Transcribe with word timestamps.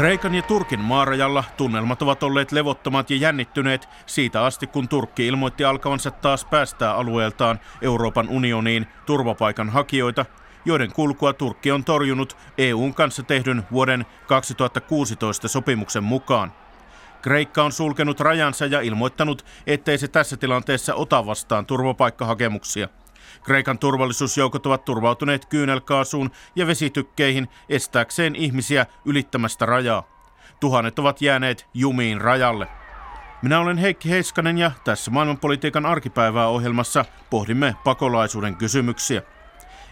Kreikan 0.00 0.34
ja 0.34 0.42
Turkin 0.42 0.80
maarajalla 0.80 1.44
tunnelmat 1.56 2.02
ovat 2.02 2.22
olleet 2.22 2.52
levottomat 2.52 3.10
ja 3.10 3.16
jännittyneet 3.16 3.88
siitä 4.06 4.44
asti, 4.44 4.66
kun 4.66 4.88
Turkki 4.88 5.26
ilmoitti 5.26 5.64
alkavansa 5.64 6.10
taas 6.10 6.44
päästää 6.44 6.94
alueeltaan 6.94 7.60
Euroopan 7.82 8.28
unioniin 8.28 8.86
turvapaikanhakijoita, 9.06 10.26
joiden 10.64 10.92
kulkua 10.92 11.32
Turkki 11.32 11.72
on 11.72 11.84
torjunut 11.84 12.36
EUn 12.58 12.94
kanssa 12.94 13.22
tehdyn 13.22 13.62
vuoden 13.72 14.06
2016 14.26 15.48
sopimuksen 15.48 16.04
mukaan. 16.04 16.52
Kreikka 17.22 17.64
on 17.64 17.72
sulkenut 17.72 18.20
rajansa 18.20 18.66
ja 18.66 18.80
ilmoittanut, 18.80 19.44
ettei 19.66 19.98
se 19.98 20.08
tässä 20.08 20.36
tilanteessa 20.36 20.94
ota 20.94 21.26
vastaan 21.26 21.66
turvapaikkahakemuksia. 21.66 22.88
Kreikan 23.42 23.78
turvallisuusjoukot 23.78 24.66
ovat 24.66 24.84
turvautuneet 24.84 25.46
kyynelkaasuun 25.46 26.30
ja 26.56 26.66
vesitykkeihin 26.66 27.48
estääkseen 27.68 28.36
ihmisiä 28.36 28.86
ylittämästä 29.04 29.66
rajaa. 29.66 30.02
Tuhannet 30.60 30.98
ovat 30.98 31.22
jääneet 31.22 31.66
jumiin 31.74 32.20
rajalle. 32.20 32.68
Minä 33.42 33.60
olen 33.60 33.78
Heikki 33.78 34.10
Heiskanen 34.10 34.58
ja 34.58 34.70
tässä 34.84 35.10
maailmanpolitiikan 35.10 35.86
arkipäivää 35.86 36.48
ohjelmassa 36.48 37.04
pohdimme 37.30 37.76
pakolaisuuden 37.84 38.56
kysymyksiä. 38.56 39.22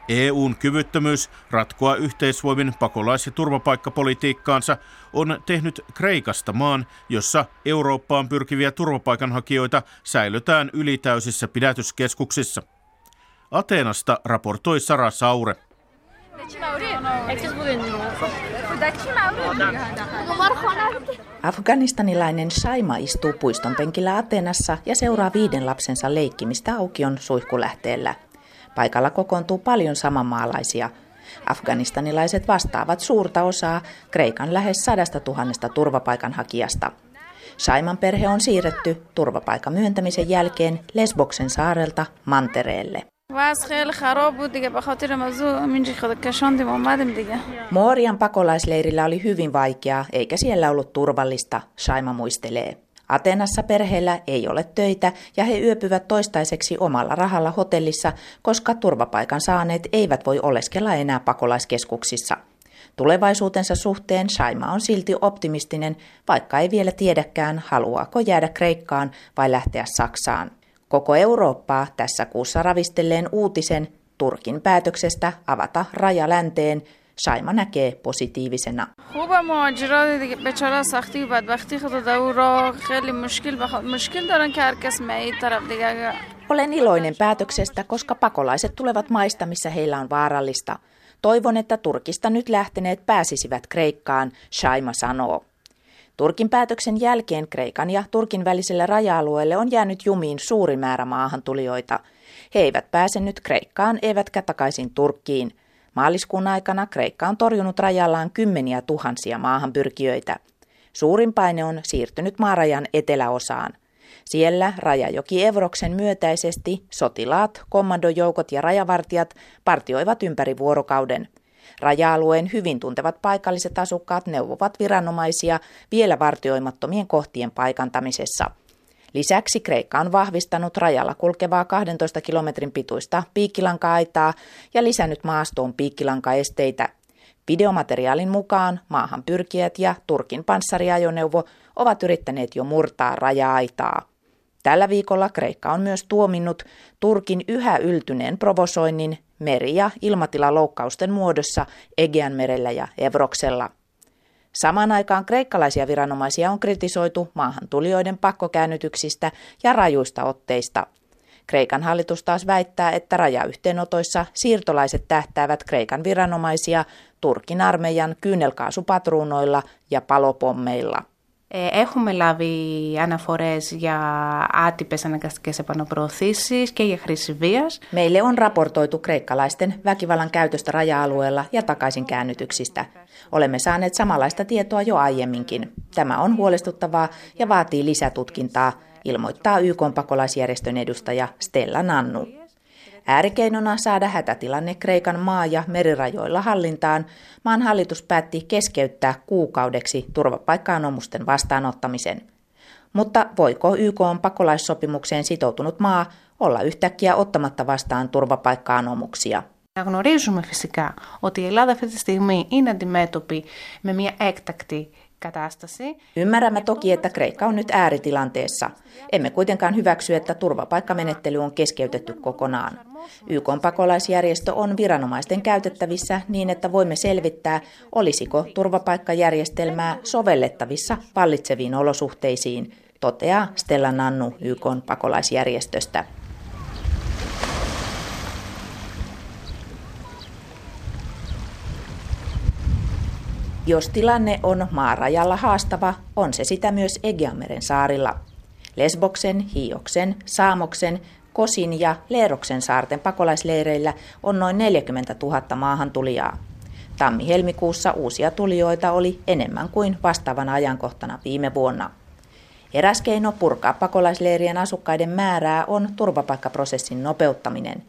EUn 0.09 0.57
kyvyttömyys 0.57 1.31
ratkoa 1.51 1.97
yhteisvoimin 1.97 2.75
pakolais- 2.79 3.27
ja 3.27 3.33
turvapaikkapolitiikkaansa 3.33 4.77
on 5.13 5.43
tehnyt 5.47 5.81
Kreikasta 5.95 6.53
maan, 6.53 6.87
jossa 7.09 7.45
Eurooppaan 7.65 8.29
pyrkiviä 8.29 8.71
turvapaikanhakijoita 8.73 9.83
säilytään 10.05 10.71
ylitäysissä 10.73 11.49
pidätyskeskuksissa. 11.49 12.63
Ateenasta 13.51 14.21
raportoi 14.25 14.81
Sara 14.81 15.11
Saure. 15.11 15.55
Afganistanilainen 21.43 22.51
Saima 22.51 22.97
istuu 22.97 23.33
puiston 23.41 23.75
penkillä 23.75 24.17
Ateenassa 24.17 24.79
ja 24.87 24.97
seuraa 24.97 25.31
viiden 25.35 25.67
lapsensa 25.67 26.15
leikkimistä 26.15 26.75
aukion 26.75 27.19
suihkulähteellä. 27.19 28.15
Paikalla 28.75 29.11
kokoontuu 29.11 29.59
paljon 29.59 29.97
samanmaalaisia. 29.97 30.91
Afganistanilaiset 31.47 32.49
vastaavat 32.49 33.01
suurta 33.01 33.43
osaa 33.43 33.81
Kreikan 34.11 34.55
lähes 34.55 34.85
sadasta 34.85 35.21
tuhannesta 35.21 35.69
turvapaikanhakijasta. 35.69 36.93
Saiman 37.57 37.99
perhe 37.99 38.29
on 38.29 38.41
siirretty 38.41 39.03
turvapaikan 39.15 39.73
myöntämisen 39.73 40.29
jälkeen 40.29 40.81
Lesboksen 40.95 41.51
saarelta 41.51 42.07
Mantereelle. 42.25 43.07
Moorian 47.71 48.19
pakolaisleirillä 48.19 49.05
oli 49.05 49.23
hyvin 49.23 49.53
vaikeaa, 49.53 50.05
eikä 50.13 50.37
siellä 50.37 50.71
ollut 50.71 50.93
turvallista, 50.93 51.61
Saima 51.77 52.13
muistelee. 52.13 52.77
Atenassa 53.09 53.63
perheellä 53.63 54.21
ei 54.27 54.49
ole 54.49 54.65
töitä 54.75 55.13
ja 55.37 55.45
he 55.45 55.61
yöpyvät 55.61 56.09
toistaiseksi 56.09 56.77
omalla 56.81 57.15
rahalla 57.15 57.51
hotellissa, 57.51 58.13
koska 58.43 58.75
turvapaikan 58.75 59.41
saaneet 59.41 59.89
eivät 59.93 60.27
voi 60.27 60.41
oleskella 60.43 60.95
enää 60.95 61.21
pakolaiskeskuksissa. 61.21 62.37
Tulevaisuutensa 62.97 63.75
suhteen 63.75 64.31
Saima 64.31 64.73
on 64.73 64.81
silti 64.81 65.15
optimistinen, 65.21 65.97
vaikka 66.29 66.59
ei 66.59 66.71
vielä 66.71 66.93
tiedäkään, 66.93 67.63
haluaako 67.67 68.21
jäädä 68.21 68.49
Kreikkaan 68.49 69.11
vai 69.37 69.51
lähteä 69.51 69.85
Saksaan. 69.97 70.51
Koko 70.89 71.15
Eurooppaa 71.15 71.87
tässä 71.97 72.27
kuussa 72.27 72.63
ravistelleen 72.63 73.29
uutisen 73.33 73.89
Turkin 74.19 74.61
päätöksestä 74.61 75.33
avata 75.47 75.85
raja 75.93 76.29
länteen 76.29 76.83
Saima 77.19 77.53
näkee 77.53 77.95
positiivisena. 78.03 78.87
Olen 86.49 86.73
iloinen 86.73 87.15
päätöksestä, 87.19 87.85
koska 87.85 88.15
pakolaiset 88.15 88.75
tulevat 88.77 89.11
maista, 89.11 89.47
missä 89.47 89.71
heillä 89.71 89.99
on 89.99 90.11
vaarallista. 90.11 90.79
Toivon, 91.23 91.57
että 91.57 91.77
Turkista 91.77 92.31
nyt 92.31 92.49
lähteneet 92.49 93.07
pääsisivät 93.07 93.67
Kreikkaan, 93.67 94.33
Shaima 94.53 94.93
sanoo. 94.93 95.45
Turkin 96.19 96.49
päätöksen 96.49 97.01
jälkeen 97.01 97.49
Kreikan 97.49 97.91
ja 97.91 98.05
Turkin 98.11 98.45
väliselle 98.45 98.87
raja-alueelle 98.87 99.57
on 99.57 99.71
jäänyt 99.71 100.07
jumiin 100.07 100.39
suuri 100.39 100.77
määrä 100.77 101.05
maahantulijoita. 101.05 102.01
He 102.55 102.61
eivät 102.61 102.91
pääse 102.91 103.21
nyt 103.21 103.41
Kreikkaan 103.41 103.99
eivätkä 104.03 104.43
takaisin 104.43 104.95
Turkkiin. 104.95 105.51
Maaliskuun 105.95 106.47
aikana 106.47 106.87
Kreikka 106.87 107.29
on 107.29 107.37
torjunut 107.37 107.79
rajallaan 107.79 108.31
kymmeniä 108.31 108.83
tuhansia 108.83 109.39
maahanpyrkijöitä. 109.39 110.37
Suurin 110.93 111.33
paine 111.33 111.65
on 111.65 111.81
siirtynyt 111.85 112.39
maarajan 112.39 112.87
eteläosaan. 112.95 113.73
Siellä 114.25 114.73
rajajoki 114.79 115.45
Evroksen 115.45 115.93
myötäisesti 115.93 116.85
sotilaat, 116.91 117.63
kommandojoukot 117.69 118.53
ja 118.53 118.61
rajavartijat 118.61 119.35
partioivat 119.65 120.23
ympäri 120.23 120.59
vuorokauden– 120.59 121.29
Raja-alueen 121.81 122.51
hyvin 122.53 122.81
tuntevat 122.81 123.23
paikalliset 123.23 123.79
asukkaat 123.79 124.27
neuvovat 124.27 124.79
viranomaisia 124.79 125.61
vielä 125.93 126.19
vartioimattomien 126.19 127.07
kohtien 127.07 127.51
paikantamisessa. 127.51 128.51
Lisäksi 129.15 129.61
Kreikka 129.61 130.01
on 130.01 130.13
vahvistanut 130.13 130.77
rajalla 130.77 131.15
kulkevaa 131.15 131.65
12 131.65 132.21
kilometrin 132.21 132.73
pituista 132.73 133.23
piikkilanka-aitaa 133.35 134.35
ja 134.75 134.85
lisännyt 134.85 135.25
maastoon 135.25 135.75
piikkilankaesteitä. 135.75 136.89
Videomateriaalin 137.49 138.29
mukaan 138.29 138.81
maahan 138.89 139.23
pyrkijät 139.23 139.79
ja 139.79 139.95
Turkin 140.07 140.45
panssariajoneuvo 140.45 141.45
ovat 141.77 142.03
yrittäneet 142.03 142.57
jo 142.57 142.65
murtaa 142.65 143.17
raja-aitaa. 143.17 144.09
Tällä 144.63 144.89
viikolla 144.89 145.29
Kreikka 145.29 145.73
on 145.73 145.81
myös 145.81 146.05
tuominnut 146.05 146.63
Turkin 147.01 147.45
yhä 147.49 147.77
yltyneen 147.77 148.39
provosoinnin 148.39 149.19
meri- 149.39 149.75
ja 149.75 149.91
ilmatilaloukkausten 150.03 151.13
muodossa 151.13 151.67
Egeanmerellä 151.99 152.71
ja 152.71 152.89
Evroksella. 152.99 153.71
Samaan 154.55 154.93
aikaan 154.93 155.25
kreikkalaisia 155.25 155.87
viranomaisia 155.87 156.51
on 156.51 156.61
kritisoitu 156.61 157.29
maahantulijoiden 157.35 158.19
pakkokäännytyksistä 158.19 159.33
ja 159.63 159.73
rajuista 159.73 160.25
otteista. 160.25 160.87
Kreikan 161.47 161.83
hallitus 161.83 162.23
taas 162.23 162.47
väittää, 162.47 162.91
että 162.91 163.17
rajayhteenotoissa 163.17 164.27
siirtolaiset 164.35 165.05
tähtäävät 165.09 165.65
Kreikan 165.65 166.05
viranomaisia 166.05 166.85
Turkin 167.21 167.61
armeijan 167.61 168.17
kyynelkaasupatruunoilla 168.21 169.63
ja 169.91 170.01
palopommeilla. 170.01 171.03
Έχουμε 171.56 172.12
λάβει 172.12 172.98
αναφορές 173.00 173.72
για 173.72 173.98
άτυπες 174.52 175.06
αναγκαστικές 175.06 175.60
επαναπροωθήσεις 175.60 176.72
και 176.72 176.84
για 176.84 176.98
χρήση 176.98 177.34
βίας. 177.34 177.80
Meille 177.92 178.22
on 178.22 178.38
raportoitu 178.38 179.00
kreikkalaisten 179.00 179.74
väkivallan 179.86 180.30
käytöstä 180.30 180.72
raja-alueella 180.72 181.46
ja 181.52 181.62
takaisin 181.62 182.06
käännytyksistä. 182.06 182.86
Olemme 183.32 183.60
saaneet 183.60 183.94
samanlaista 183.94 184.46
tietoa 184.46 184.82
jo 184.82 184.96
aiemminkin. 184.96 185.74
Tämä 185.96 186.18
on 186.18 186.38
huolestuttavaa 186.38 187.10
ja 187.40 187.48
vaatii 187.48 187.86
lisätutkintaa, 187.86 188.72
ilmoittaa 189.06 189.60
YK 189.60 189.82
pakolaisjärjestön 189.96 190.78
edustaja 190.78 191.28
Stella 191.40 191.84
Nannu. 191.84 192.37
Äärikeinona 193.08 193.78
saada 193.78 194.08
hätätilanne 194.08 194.76
Kreikan 194.76 195.20
maa- 195.20 195.46
ja 195.46 195.64
merirajoilla 195.68 196.42
hallintaan, 196.42 197.06
maan 197.44 197.62
hallitus 197.62 198.02
päätti 198.04 198.46
keskeyttää 198.48 199.14
kuukaudeksi 199.26 200.06
turvapaikkaanomusten 200.14 201.26
vastaanottamisen. 201.26 202.22
Mutta 202.94 203.26
voiko 203.38 203.76
YK 203.76 204.02
on 204.02 204.20
pakolaissopimukseen 204.20 205.24
sitoutunut 205.24 205.80
maa 205.80 206.12
olla 206.40 206.62
yhtäkkiä 206.62 207.16
ottamatta 207.16 207.68
vastaan 207.68 208.10
turvapaikka-anomuksia? 208.10 209.44
Γνωρίζουμε 209.86 210.42
φυσικά 210.42 210.94
ότι 211.20 211.42
η 211.42 211.46
Ελλάδα 211.46 211.72
αυτή 211.72 211.88
τη 211.88 211.98
στιγμή 211.98 212.48
είναι 212.50 212.70
αντιμέτωπη 212.70 213.46
με 213.82 213.94
μια 213.94 214.14
έκτακτη 214.20 214.90
Ymmärrämme 216.17 216.61
toki, 216.61 216.93
että 216.93 217.11
Kreikka 217.11 217.47
on 217.47 217.57
nyt 217.57 217.71
ääritilanteessa. 217.71 218.71
Emme 219.13 219.31
kuitenkaan 219.31 219.77
hyväksy, 219.77 220.15
että 220.15 220.35
turvapaikkamenettely 220.35 221.39
on 221.39 221.53
keskeytetty 221.53 222.13
kokonaan. 222.13 222.81
YK 223.29 223.49
pakolaisjärjestö 223.63 224.55
on 224.55 224.77
viranomaisten 224.77 225.43
käytettävissä 225.43 226.21
niin, 226.29 226.51
että 226.51 226.73
voimme 226.73 226.97
selvittää, 226.97 227.61
olisiko 227.95 228.45
turvapaikkajärjestelmää 228.55 229.99
sovellettavissa 230.03 230.97
vallitseviin 231.17 231.75
olosuhteisiin, 231.75 232.73
toteaa 233.01 233.49
Stella 233.57 233.93
Nannu 233.93 234.35
YK 234.41 234.67
pakolaisjärjestöstä. 234.87 236.05
Jos 243.69 243.89
tilanne 243.89 244.41
on 244.43 244.67
maarajalla 244.71 245.37
haastava, 245.37 245.95
on 246.17 246.35
se 246.35 246.45
sitä 246.45 246.73
myös 246.73 246.99
Egeanmeren 247.03 247.63
saarilla. 247.63 248.15
Lesboksen, 248.77 249.39
Hioksen, 249.39 250.17
Saamoksen, 250.27 251.01
Kosin 251.33 251.81
ja 251.81 251.97
Leeroksen 252.09 252.63
saarten 252.63 253.01
pakolaisleireillä 253.01 253.95
on 254.23 254.39
noin 254.39 254.59
40 254.59 255.17
000 255.23 255.57
maahantulijaa. 255.57 256.39
Tammi-helmikuussa 256.99 257.93
uusia 257.93 258.31
tulijoita 258.31 258.93
oli 258.93 259.21
enemmän 259.27 259.69
kuin 259.69 259.99
vastaavana 260.03 260.53
ajankohtana 260.53 261.19
viime 261.25 261.55
vuonna. 261.55 261.91
Eräs 262.75 263.03
keino 263.03 263.33
purkaa 263.33 263.73
pakolaisleirien 263.73 264.59
asukkaiden 264.59 265.11
määrää 265.11 265.65
on 265.65 265.89
turvapaikkaprosessin 265.97 267.03
nopeuttaminen. 267.03 267.83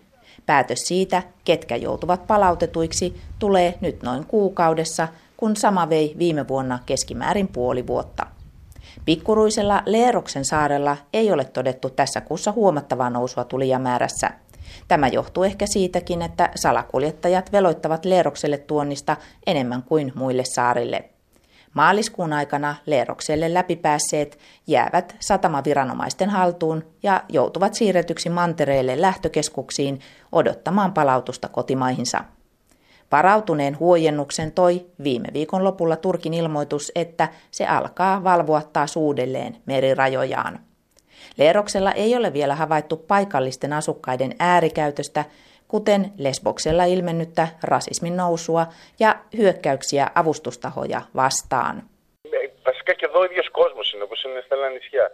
Päätös 0.45 0.87
siitä, 0.87 1.23
ketkä 1.45 1.75
joutuvat 1.75 2.27
palautetuiksi, 2.27 3.21
tulee 3.39 3.77
nyt 3.81 4.03
noin 4.03 4.25
kuukaudessa, 4.25 5.07
kun 5.39 5.55
sama 5.55 5.89
vei 5.89 6.15
viime 6.19 6.47
vuonna 6.47 6.79
keskimäärin 6.85 7.47
puoli 7.47 7.87
vuotta. 7.87 8.27
Pikkuruisella 9.05 9.83
Leeroksen 9.85 10.45
saarella 10.45 10.97
ei 11.13 11.31
ole 11.31 11.45
todettu 11.45 11.89
tässä 11.89 12.21
kuussa 12.21 12.51
huomattavaa 12.51 13.09
nousua 13.09 13.43
tulijamäärässä. 13.43 14.31
Tämä 14.87 15.07
johtuu 15.07 15.43
ehkä 15.43 15.65
siitäkin, 15.65 16.21
että 16.21 16.49
salakuljettajat 16.55 17.51
veloittavat 17.51 18.05
Leerokselle 18.05 18.57
tuonnista 18.57 19.17
enemmän 19.47 19.83
kuin 19.83 20.11
muille 20.15 20.43
saarille. 20.45 21.09
Maaliskuun 21.73 22.33
aikana 22.33 22.75
Leerokselle 22.85 23.53
läpipäässeet 23.53 24.39
jäävät 24.67 25.15
satamaviranomaisten 25.19 26.29
haltuun 26.29 26.83
ja 27.03 27.23
joutuvat 27.29 27.73
siirretyksi 27.73 28.29
mantereelle 28.29 29.01
lähtökeskuksiin 29.01 29.99
odottamaan 30.31 30.93
palautusta 30.93 31.47
kotimaihinsa. 31.47 32.23
Varautuneen 33.12 33.78
huojennuksen 33.78 34.52
toi 34.52 34.86
viime 35.04 35.28
viikon 35.32 35.64
lopulla 35.64 35.96
Turkin 35.96 36.34
ilmoitus, 36.34 36.92
että 36.94 37.28
se 37.50 37.66
alkaa 37.66 38.24
valvoa 38.24 38.62
taas 38.72 38.96
uudelleen 38.96 39.56
merirajojaan. 39.66 40.58
Leeroksella 41.38 41.92
ei 41.92 42.16
ole 42.16 42.32
vielä 42.32 42.54
havaittu 42.54 42.96
paikallisten 42.96 43.72
asukkaiden 43.72 44.34
äärikäytöstä, 44.38 45.24
kuten 45.68 46.12
Lesboksella 46.18 46.84
ilmennyttä 46.84 47.48
rasismin 47.62 48.16
nousua 48.16 48.66
ja 49.00 49.14
hyökkäyksiä 49.36 50.06
avustustahoja 50.14 51.00
vastaan. 51.16 51.82
Βασικά 52.64 52.92
και 52.92 53.06
εδώ 53.10 53.18
ο 53.20 53.24
ίδιος 53.24 53.48
κόσμος 53.50 53.92
είναι 53.92 54.02
όπως 54.02 54.22
είναι 54.24 54.42
στα 54.46 54.54
άλλα 54.56 54.68
νησιά. 54.68 55.06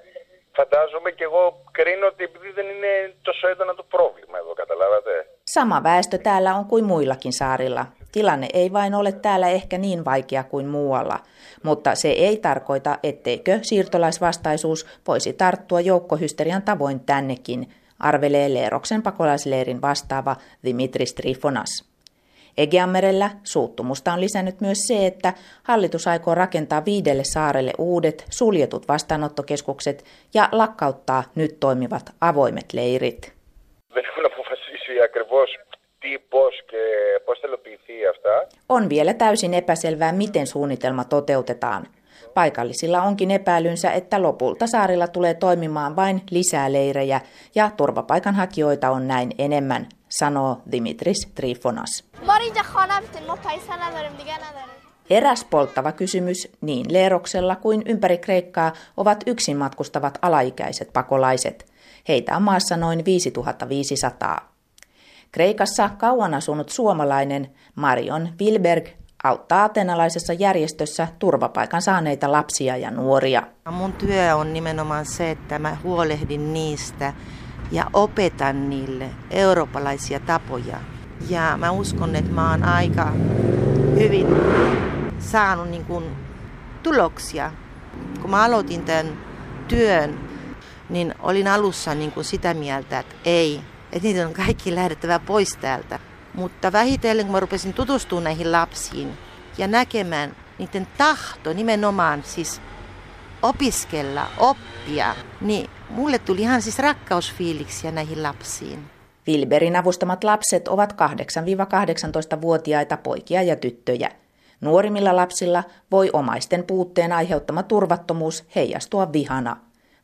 Φαντάζομαι 0.59 1.11
και 1.11 1.25
εγώ 1.25 1.43
κρίνω 1.71 2.07
ότι 2.07 2.25
επειδή 2.25 2.51
δεν 2.51 2.67
είναι 2.75 2.93
τόσο 3.23 3.49
έντονα 3.49 3.75
το 3.75 3.83
πρόβλημα 3.95 4.39
εδώ, 4.39 4.53
καταλάβατε. 4.53 5.15
Sama 5.52 5.84
väestö 5.84 6.18
täällä 6.18 6.56
on 6.56 6.66
kuin 6.66 6.86
muillakin 6.86 7.34
saarilla. 7.34 7.86
Tilanne 8.12 8.48
ei 8.54 8.74
vain 8.74 8.94
ole 8.94 9.12
täällä 9.12 9.50
ehkä 9.50 9.78
niin 9.78 10.06
vaikea 10.06 10.44
kuin 10.44 10.68
muualla, 10.68 11.20
mutta 11.64 11.96
se 11.96 12.08
ei 12.08 12.38
tarkoita, 12.38 13.00
etteikö 13.04 13.60
siirtolaisvastaisuus 13.62 14.86
voisi 15.08 15.34
tarttua 15.34 15.82
joukkohysterian 15.82 16.62
tavoin 16.62 17.00
tännekin, 17.00 17.70
arvelee 18.00 18.54
Leeroksen 18.54 19.02
pakolaisleirin 19.04 19.82
vastaava 19.82 20.36
Dimitris 20.64 21.14
Trifonas. 21.14 21.84
Egeanmerellä 22.58 23.32
suuttumusta 23.44 24.14
on 24.14 24.22
lisännyt 24.22 24.62
myös 24.62 24.78
se, 24.88 25.08
että 25.08 25.34
hallitus 25.64 26.08
aikoo 26.08 26.36
rakentaa 26.36 26.86
viidelle 26.86 27.24
saarelle 27.24 27.74
uudet 27.78 28.26
suljetut 28.30 28.88
vastaanottokeskukset 28.88 30.06
ja 30.34 30.50
lakkauttaa 30.52 31.24
nyt 31.36 31.60
toimivat 31.60 32.14
avoimet 32.22 32.74
leirit. 32.74 33.35
On 38.70 38.90
vielä 38.90 39.14
täysin 39.14 39.54
epäselvää, 39.54 40.12
miten 40.12 40.48
suunnitelma 40.48 41.04
toteutetaan. 41.04 41.88
Paikallisilla 42.34 43.02
onkin 43.02 43.32
epäilynsä, 43.32 43.92
että 43.92 44.22
lopulta 44.22 44.68
saarilla 44.68 45.08
tulee 45.08 45.34
toimimaan 45.34 45.96
vain 45.96 46.22
lisää 46.32 46.72
leirejä 46.72 47.22
ja 47.56 47.72
turvapaikanhakijoita 47.78 48.90
on 48.90 49.08
näin 49.08 49.32
enemmän, 49.38 49.88
sanoo 50.10 50.58
Dimitris 50.72 51.32
Trifonas. 51.36 52.04
Eräs 55.10 55.46
polttava 55.50 55.92
kysymys 55.92 56.48
niin 56.62 56.94
Leeroksella 56.94 57.56
kuin 57.56 57.84
ympäri 57.86 58.18
Kreikkaa 58.18 58.74
ovat 58.98 59.24
yksin 59.28 59.58
matkustavat 59.58 60.20
alaikäiset 60.22 60.94
pakolaiset. 60.94 61.66
Heitä 62.08 62.36
on 62.36 62.42
maassa 62.42 62.78
noin 62.78 63.06
5500. 63.06 64.55
Kreikassa 65.36 65.90
kauan 65.90 66.34
asunut 66.34 66.70
suomalainen 66.70 67.52
Marion 67.76 68.30
Wilberg 68.42 68.88
auttaa 69.24 69.64
atenalaisessa 69.64 70.34
järjestössä 70.34 71.08
turvapaikan 71.20 71.82
saaneita 71.82 72.32
lapsia 72.32 72.78
ja 72.78 72.92
nuoria. 72.92 73.44
Mun 73.72 73.94
työ 73.94 74.36
on 74.36 74.54
nimenomaan 74.54 75.06
se, 75.06 75.32
että 75.32 75.60
mä 75.60 75.78
huolehdin 75.84 76.54
niistä 76.54 77.14
ja 77.72 77.86
opetan 77.94 78.70
niille 78.70 79.10
eurooppalaisia 79.32 80.20
tapoja. 80.20 80.78
Ja 81.30 81.58
mä 81.58 81.72
uskon, 81.72 82.16
että 82.16 82.32
mä 82.32 82.52
oon 82.52 82.64
aika 82.64 83.12
hyvin 83.96 84.28
saanut 85.20 85.70
niin 85.70 85.86
kuin 85.86 86.04
tuloksia. 86.84 87.52
Kun 88.22 88.30
mä 88.30 88.44
aloitin 88.44 88.86
tämän 88.86 89.18
työn, 89.68 90.20
niin 90.90 91.16
olin 91.20 91.48
alussa 91.48 91.96
niin 91.96 92.12
kuin 92.12 92.24
sitä 92.24 92.54
mieltä, 92.54 93.00
että 93.00 93.16
ei, 93.26 93.62
että 93.96 94.08
niitä 94.08 94.28
on 94.28 94.34
kaikki 94.34 94.76
lähdettävä 94.76 95.20
pois 95.20 95.58
täältä. 95.62 96.00
Mutta 96.34 96.72
vähitellen, 96.72 97.26
kun 97.26 97.34
mä 97.34 97.40
rupesin 97.40 97.74
tutustumaan 97.74 98.24
näihin 98.24 98.52
lapsiin 98.52 99.18
ja 99.58 99.68
näkemään 99.68 100.36
niiden 100.58 100.88
tahto 100.98 101.54
nimenomaan 101.54 102.24
siis 102.24 102.62
opiskella, 103.42 104.28
oppia, 104.38 105.16
niin 105.42 105.70
mulle 105.90 106.20
tuli 106.20 106.42
ihan 106.42 106.62
siis 106.62 106.80
rakkausfiiliksiä 106.80 107.92
näihin 107.92 108.24
lapsiin. 108.24 108.84
Wilberin 109.28 109.76
avustamat 109.76 110.24
lapset 110.24 110.68
ovat 110.68 110.94
8-18-vuotiaita 110.94 112.98
poikia 112.98 113.44
ja 113.44 113.56
tyttöjä. 113.56 114.12
Nuorimmilla 114.62 115.16
lapsilla 115.16 115.64
voi 115.92 116.10
omaisten 116.14 116.64
puutteen 116.64 117.12
aiheuttama 117.12 117.64
turvattomuus 117.64 118.44
heijastua 118.56 119.14
vihana. 119.14 119.58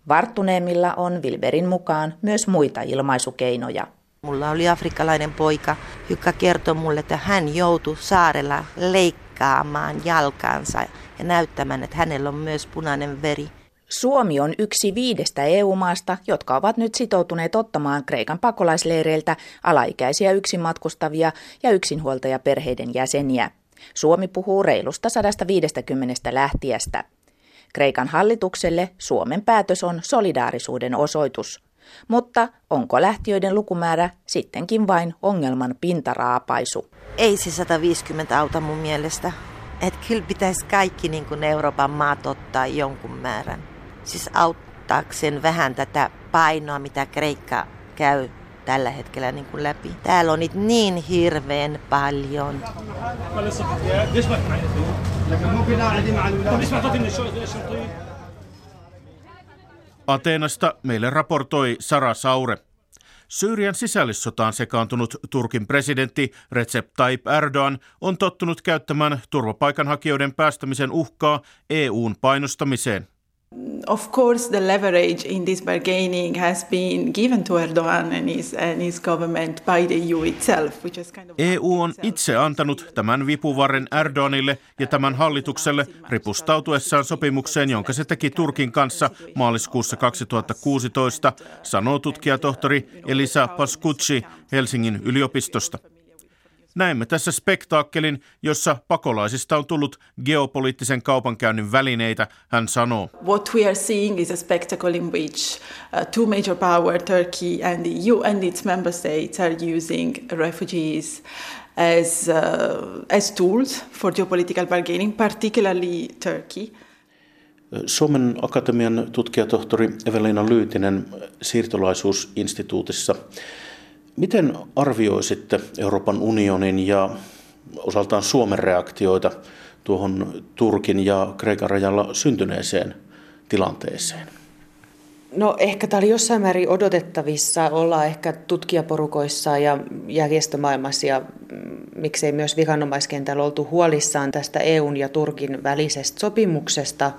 Varttuneemmilla 0.08 0.94
on 0.94 1.24
Wilberin 1.24 1.68
mukaan 1.68 2.14
myös 2.22 2.48
muita 2.48 2.82
ilmaisukeinoja. 2.82 3.88
Mulla 4.22 4.50
oli 4.50 4.68
afrikkalainen 4.68 5.34
poika, 5.34 5.76
joka 6.10 6.34
kertoi 6.34 6.74
mulle, 6.74 7.00
että 7.00 7.18
hän 7.18 7.56
joutui 7.56 7.98
saarella 8.00 8.66
leikkaamaan 8.76 10.02
jalkansa 10.06 10.82
ja 11.20 11.26
näyttämään, 11.26 11.84
että 11.84 11.98
hänellä 11.98 12.30
on 12.30 12.36
myös 12.36 12.68
punainen 12.68 13.22
veri. 13.22 13.48
Suomi 13.90 14.40
on 14.40 14.54
yksi 14.58 14.96
viidestä 14.96 15.44
EU-maasta, 15.44 16.18
jotka 16.28 16.56
ovat 16.56 16.78
nyt 16.78 16.96
sitoutuneet 16.96 17.56
ottamaan 17.56 18.06
Kreikan 18.06 18.40
pakolaisleireiltä 18.40 19.36
alaikäisiä 19.64 20.32
yksin 20.32 20.60
matkustavia 20.60 21.32
ja 21.64 21.72
yksinhuoltajaperheiden 21.72 22.94
jäseniä. 22.94 23.52
Suomi 23.94 24.28
puhuu 24.28 24.64
reilusta 24.64 25.10
150 25.10 26.34
lähtiästä. 26.34 27.04
Kreikan 27.74 28.08
hallitukselle 28.08 28.90
Suomen 28.98 29.42
päätös 29.42 29.84
on 29.84 30.00
solidaarisuuden 30.04 30.96
osoitus. 30.96 31.64
Mutta 32.08 32.48
onko 32.70 33.02
lähtiöiden 33.02 33.56
lukumäärä 33.56 34.10
sittenkin 34.26 34.88
vain 34.88 35.16
ongelman 35.22 35.76
pintaraapaisu? 35.82 36.90
Ei 37.18 37.38
se 37.38 37.52
150 37.52 38.40
auta 38.40 38.60
mun 38.60 38.78
mielestä. 38.78 39.32
Että 39.82 40.00
kyllä 40.08 40.24
pitäisi 40.28 40.66
kaikki 40.66 41.10
niin 41.10 41.26
kuin 41.26 41.44
Euroopan 41.44 41.92
maat 41.92 42.26
ottaa 42.26 42.68
jonkun 42.68 43.12
määrän. 43.12 43.64
Siis 44.04 44.30
auttaakseen 44.34 45.42
vähän 45.42 45.76
tätä 45.76 46.10
painoa, 46.32 46.80
mitä 46.80 47.06
Kreikka 47.06 47.68
käy 47.96 48.30
tällä 48.66 48.90
hetkellä 48.90 49.32
niin 49.32 49.46
kuin 49.46 49.64
läpi. 49.64 49.92
Täällä 50.04 50.32
on 50.32 50.40
niitä 50.40 50.58
niin 50.58 50.96
hirveän 50.96 51.80
paljon. 51.90 52.64
Ateenasta 60.08 60.76
meille 60.84 61.10
raportoi 61.10 61.76
Sara 61.80 62.14
Saure. 62.14 62.58
Syyrian 63.28 63.76
sisällissotaan 63.76 64.54
sekaantunut 64.54 65.16
Turkin 65.30 65.68
presidentti 65.68 66.32
Recep 66.52 66.94
Tayyip 66.98 67.28
Erdogan 67.28 67.80
on 68.02 68.18
tottunut 68.18 68.62
käyttämään 68.62 69.22
turvapaikanhakijoiden 69.30 70.34
päästämisen 70.34 70.92
uhkaa 70.92 71.42
EUn 71.70 72.16
painostamiseen. 72.22 73.08
Of 73.88 74.12
course, 74.12 74.50
the 74.50 74.68
leverage 74.68 75.26
in 75.26 75.46
this 75.46 75.62
bargaining 75.62 76.40
has 76.40 76.66
been 76.66 77.14
given 77.14 77.44
to 77.44 77.54
Erdogan 77.54 78.14
and 78.14 78.30
his, 78.30 78.54
and 78.54 78.82
his 78.82 79.00
government 79.00 79.66
by 79.66 79.88
the 79.88 79.96
EU 79.96 80.24
itself, 80.24 80.84
which 80.84 80.98
is 80.98 81.12
kind 81.12 81.30
of... 81.30 81.36
EU 81.40 81.82
on 81.82 81.94
itse 82.04 82.36
antanut 82.36 82.92
tämän 82.96 83.28
vipuvarren 83.28 83.88
Erdoganille 83.92 84.58
ja 84.80 84.88
tämän 84.88 85.16
hallitukselle 85.16 85.88
ripustautuessaan 86.10 87.06
sopimukseen, 87.06 87.70
jonka 87.70 87.94
se 87.94 88.06
teki 88.06 88.30
Turkin 88.30 88.72
kanssa 88.72 89.10
maaliskuussa 89.36 89.98
2016, 89.98 91.34
sanoo 91.64 92.00
tutkijatohtori 92.00 92.90
Elisa 93.08 93.48
Pascucci 93.48 94.24
Helsingin 94.52 95.00
yliopistosta. 95.04 95.78
Näemme 96.76 97.06
tässä 97.06 97.32
spektaakkelin, 97.32 98.22
jossa 98.42 98.78
pakolaisista 98.88 99.58
on 99.58 99.66
tullut 99.66 100.00
geopoliittisen 100.26 101.02
kaupankäynnin 101.02 101.72
välineitä, 101.72 102.28
hän 102.48 102.68
sanoo. 102.68 103.10
What 103.28 103.50
we 103.56 103.66
are 103.66 103.76
seeing 103.76 104.20
is 104.20 104.32
a 104.32 104.36
spectacle 104.36 104.98
in 104.98 105.12
which 105.12 105.62
uh, 105.94 106.08
two 106.08 106.26
major 106.26 106.56
power, 106.56 107.02
Turkey 107.04 107.64
and 107.64 107.86
the 107.86 107.92
EU 108.06 108.22
and 108.22 108.44
its 108.44 108.66
member 108.66 108.92
states 108.92 109.40
are 109.40 109.76
using 109.78 110.16
refugees 110.32 111.24
as, 111.78 112.30
uh, 112.30 113.18
as 113.18 113.32
tools 113.32 113.86
for 113.92 114.14
geopolitical 114.14 114.68
bargaining, 114.68 115.14
particularly 115.14 116.08
Turkey. 116.24 116.68
Suomen 117.86 118.36
Akatemian 118.42 119.08
tutkijatohtori 119.12 119.90
Evelina 120.06 120.50
Lyytinen 120.50 121.06
siirtolaisuusinstituutissa. 121.42 123.16
Miten 124.16 124.58
arvioisitte 124.76 125.60
Euroopan 125.78 126.22
unionin 126.22 126.88
ja 126.88 127.10
osaltaan 127.78 128.24
Suomen 128.24 128.60
reaktioita 128.60 129.32
tuohon 129.84 130.44
Turkin 130.56 131.06
ja 131.06 131.34
Kreikan 131.38 131.70
rajalla 131.70 132.14
syntyneeseen 132.14 132.96
tilanteeseen? 133.50 134.28
No 135.36 135.56
ehkä 135.60 135.88
tämä 135.88 135.98
oli 135.98 136.10
jossain 136.10 136.42
määrin 136.42 136.70
odotettavissa. 136.70 137.70
Ollaan 137.70 138.06
ehkä 138.06 138.34
tutkijaporukoissa 138.34 139.58
ja 139.58 139.78
järjestömaailmassa 140.08 141.08
ja 141.08 141.20
mm, 141.20 141.78
miksei 141.96 142.32
myös 142.32 142.58
viranomaiskentällä 142.58 143.44
oltu 143.44 143.68
huolissaan 143.72 144.32
tästä 144.32 144.60
EUn 144.60 144.98
ja 144.98 145.10
Turkin 145.10 145.64
välisestä 145.64 146.20
sopimuksesta. 146.20 147.12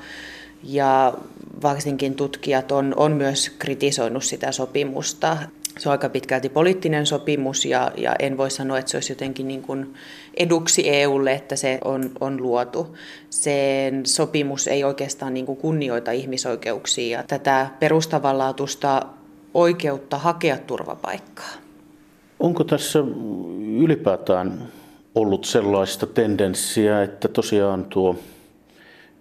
Ja 0.63 1.15
varsinkin 1.63 2.15
tutkijat 2.15 2.73
on, 2.73 2.95
on 2.97 3.13
myös 3.13 3.51
kritisoinut 3.59 4.25
sitä 4.25 4.53
sopimusta. 4.53 5.37
Se 5.79 5.89
on 5.89 5.91
aika 5.91 6.09
pitkälti 6.09 6.49
poliittinen 6.49 7.07
sopimus 7.07 7.65
ja, 7.65 7.93
ja 7.97 8.15
en 8.19 8.37
voi 8.37 8.51
sanoa, 8.51 8.79
että 8.79 8.91
se 8.91 8.97
olisi 8.97 9.13
jotenkin 9.13 9.49
niin 9.49 9.63
kuin 9.63 9.95
eduksi 10.37 10.91
EUlle, 10.91 11.33
että 11.33 11.57
se 11.57 11.79
on, 11.85 12.11
on 12.21 12.43
luotu. 12.43 12.97
Sen 13.31 14.07
sopimus 14.07 14.69
ei 14.69 14.85
oikeastaan 14.85 15.35
niin 15.35 15.47
kuin 15.47 15.59
kunnioita 15.59 16.11
ihmisoikeuksia 16.11 17.19
ja 17.19 17.23
tätä 17.23 17.67
perustavanlaatuista 17.81 19.07
oikeutta 19.55 20.19
hakea 20.19 20.57
turvapaikkaa. 20.59 21.53
Onko 22.41 22.65
tässä 22.65 22.99
ylipäätään 23.79 24.69
ollut 25.15 25.45
sellaista 25.45 26.07
tendenssiä, 26.07 27.03
että 27.03 27.29
tosiaan 27.29 27.85
tuo 27.85 28.19